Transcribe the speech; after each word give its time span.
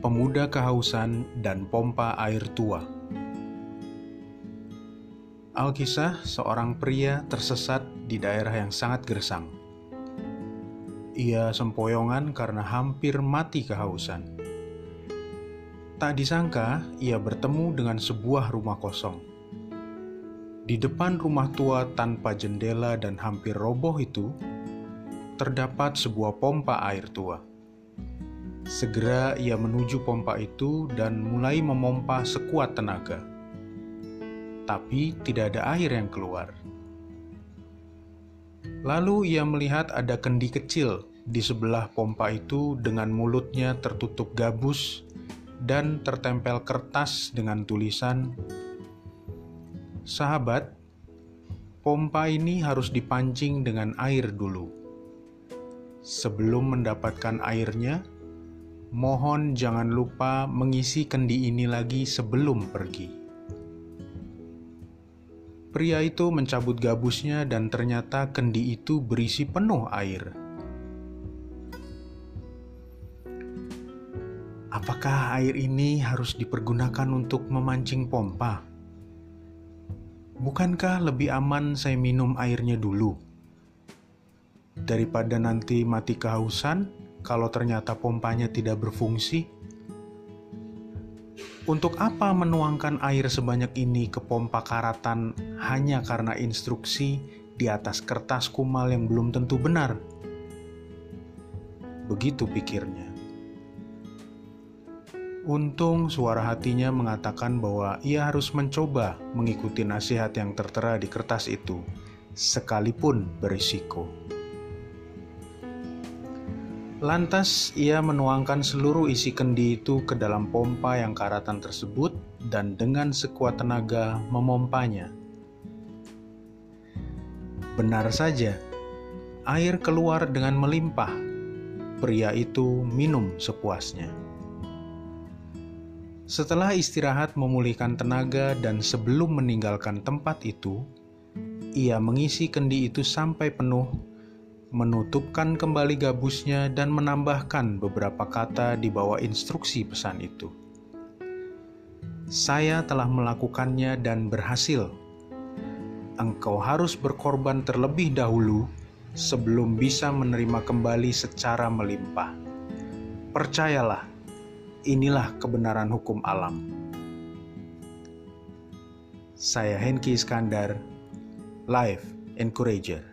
pemuda 0.00 0.48
kehausan 0.48 1.28
dan 1.44 1.68
pompa 1.68 2.16
air 2.16 2.40
tua. 2.56 2.80
Alkisah 5.52 6.24
seorang 6.24 6.80
pria 6.80 7.20
tersesat 7.28 7.84
di 8.08 8.16
daerah 8.16 8.64
yang 8.64 8.72
sangat 8.72 9.04
gersang. 9.04 9.44
Ia 11.12 11.52
sempoyongan 11.52 12.32
karena 12.32 12.64
hampir 12.64 13.20
mati 13.20 13.60
kehausan. 13.60 14.40
Tak 16.00 16.16
disangka 16.16 16.80
ia 16.96 17.20
bertemu 17.20 17.76
dengan 17.76 18.00
sebuah 18.00 18.56
rumah 18.56 18.80
kosong. 18.80 19.20
Di 20.64 20.80
depan 20.80 21.20
rumah 21.20 21.52
tua 21.52 21.84
tanpa 21.92 22.32
jendela 22.32 22.96
dan 22.96 23.20
hampir 23.20 23.52
roboh 23.52 24.00
itu, 24.00 24.32
terdapat 25.36 25.92
sebuah 26.00 26.40
pompa 26.40 26.80
air 26.88 27.04
tua. 27.12 27.49
Segera 28.70 29.34
ia 29.34 29.58
menuju 29.58 30.06
pompa 30.06 30.38
itu 30.38 30.86
dan 30.94 31.18
mulai 31.18 31.58
memompa 31.58 32.22
sekuat 32.22 32.78
tenaga. 32.78 33.18
Tapi 34.62 35.18
tidak 35.26 35.58
ada 35.58 35.74
air 35.74 35.90
yang 35.90 36.06
keluar. 36.06 36.54
Lalu 38.86 39.34
ia 39.34 39.42
melihat 39.42 39.90
ada 39.90 40.14
kendi 40.14 40.54
kecil 40.54 41.02
di 41.26 41.42
sebelah 41.42 41.90
pompa 41.90 42.30
itu 42.30 42.78
dengan 42.78 43.10
mulutnya 43.10 43.74
tertutup 43.82 44.38
gabus 44.38 45.02
dan 45.66 45.98
tertempel 46.06 46.62
kertas 46.62 47.34
dengan 47.34 47.66
tulisan 47.66 48.30
Sahabat, 50.10 50.74
pompa 51.86 52.26
ini 52.26 52.58
harus 52.64 52.90
dipancing 52.90 53.62
dengan 53.62 53.92
air 53.94 54.32
dulu. 54.32 54.66
Sebelum 56.00 56.74
mendapatkan 56.74 57.38
airnya, 57.44 58.02
mohon 58.90 59.54
jangan 59.54 59.86
lupa 59.86 60.50
mengisi 60.50 61.06
kendi 61.06 61.46
ini 61.46 61.70
lagi 61.70 62.02
sebelum 62.02 62.74
pergi. 62.74 63.08
Pria 65.70 66.02
itu 66.02 66.34
mencabut 66.34 66.82
gabusnya, 66.82 67.46
dan 67.46 67.70
ternyata 67.70 68.34
kendi 68.34 68.74
itu 68.74 68.98
berisi 68.98 69.46
penuh 69.46 69.86
air. 69.94 70.34
Apakah 74.74 75.38
air 75.38 75.54
ini 75.54 76.02
harus 76.02 76.34
dipergunakan 76.34 77.06
untuk 77.14 77.46
memancing 77.46 78.10
pompa? 78.10 78.66
Bukankah 80.42 80.98
lebih 81.06 81.30
aman 81.30 81.78
saya 81.78 81.94
minum 81.94 82.34
airnya 82.34 82.74
dulu? 82.74 83.14
Daripada 84.74 85.38
nanti 85.38 85.86
mati 85.86 86.18
kehausan 86.18 86.99
kalau 87.20 87.52
ternyata 87.52 87.96
pompanya 87.96 88.48
tidak 88.48 88.80
berfungsi? 88.80 89.48
Untuk 91.68 92.00
apa 92.00 92.32
menuangkan 92.34 92.98
air 93.04 93.28
sebanyak 93.28 93.76
ini 93.78 94.10
ke 94.10 94.18
pompa 94.18 94.64
karatan 94.64 95.36
hanya 95.60 96.02
karena 96.02 96.34
instruksi 96.34 97.20
di 97.54 97.68
atas 97.68 98.00
kertas 98.00 98.48
kumal 98.48 98.88
yang 98.88 99.04
belum 99.04 99.30
tentu 99.30 99.60
benar? 99.60 99.94
Begitu 102.08 102.48
pikirnya. 102.48 103.12
Untung 105.46 106.12
suara 106.12 106.52
hatinya 106.52 106.92
mengatakan 106.92 107.60
bahwa 107.64 107.96
ia 108.04 108.28
harus 108.28 108.52
mencoba 108.52 109.20
mengikuti 109.32 109.84
nasihat 109.86 110.32
yang 110.36 110.52
tertera 110.52 111.00
di 111.00 111.08
kertas 111.08 111.48
itu, 111.48 111.80
sekalipun 112.34 113.24
berisiko. 113.40 114.08
Lantas 117.00 117.72
ia 117.80 118.04
menuangkan 118.04 118.60
seluruh 118.60 119.08
isi 119.08 119.32
kendi 119.32 119.80
itu 119.80 120.04
ke 120.04 120.12
dalam 120.12 120.52
pompa 120.52 121.00
yang 121.00 121.16
karatan 121.16 121.56
tersebut 121.56 122.12
dan 122.52 122.76
dengan 122.76 123.08
sekuat 123.08 123.56
tenaga 123.56 124.20
memompanya. 124.28 125.08
Benar 127.80 128.04
saja, 128.12 128.52
air 129.48 129.80
keluar 129.80 130.28
dengan 130.28 130.60
melimpah. 130.60 131.08
Pria 132.04 132.36
itu 132.36 132.84
minum 132.84 133.32
sepuasnya. 133.40 134.12
Setelah 136.28 136.76
istirahat 136.76 137.32
memulihkan 137.32 137.96
tenaga 137.96 138.52
dan 138.60 138.84
sebelum 138.84 139.40
meninggalkan 139.40 140.04
tempat 140.04 140.44
itu, 140.44 140.84
ia 141.72 141.96
mengisi 141.96 142.52
kendi 142.52 142.92
itu 142.92 143.00
sampai 143.00 143.48
penuh, 143.48 143.88
menutupkan 144.70 145.58
kembali 145.58 145.98
gabusnya 145.98 146.70
dan 146.70 146.94
menambahkan 146.94 147.82
beberapa 147.82 148.22
kata 148.26 148.78
di 148.78 148.86
bawah 148.86 149.18
instruksi 149.18 149.82
pesan 149.82 150.22
itu. 150.22 150.50
Saya 152.30 152.86
telah 152.86 153.10
melakukannya 153.10 153.98
dan 153.98 154.30
berhasil. 154.30 154.86
Engkau 156.22 156.62
harus 156.62 156.94
berkorban 156.94 157.66
terlebih 157.66 158.14
dahulu 158.14 158.70
sebelum 159.18 159.74
bisa 159.74 160.14
menerima 160.14 160.62
kembali 160.62 161.10
secara 161.10 161.66
melimpah. 161.66 162.30
Percayalah, 163.34 164.10
Inilah 164.80 165.36
kebenaran 165.36 165.92
hukum 165.92 166.24
alam. 166.24 166.64
Saya 169.36 169.76
Henki 169.76 170.16
Iskandar, 170.16 170.72
Life 171.68 172.08
Encourager. 172.40 173.09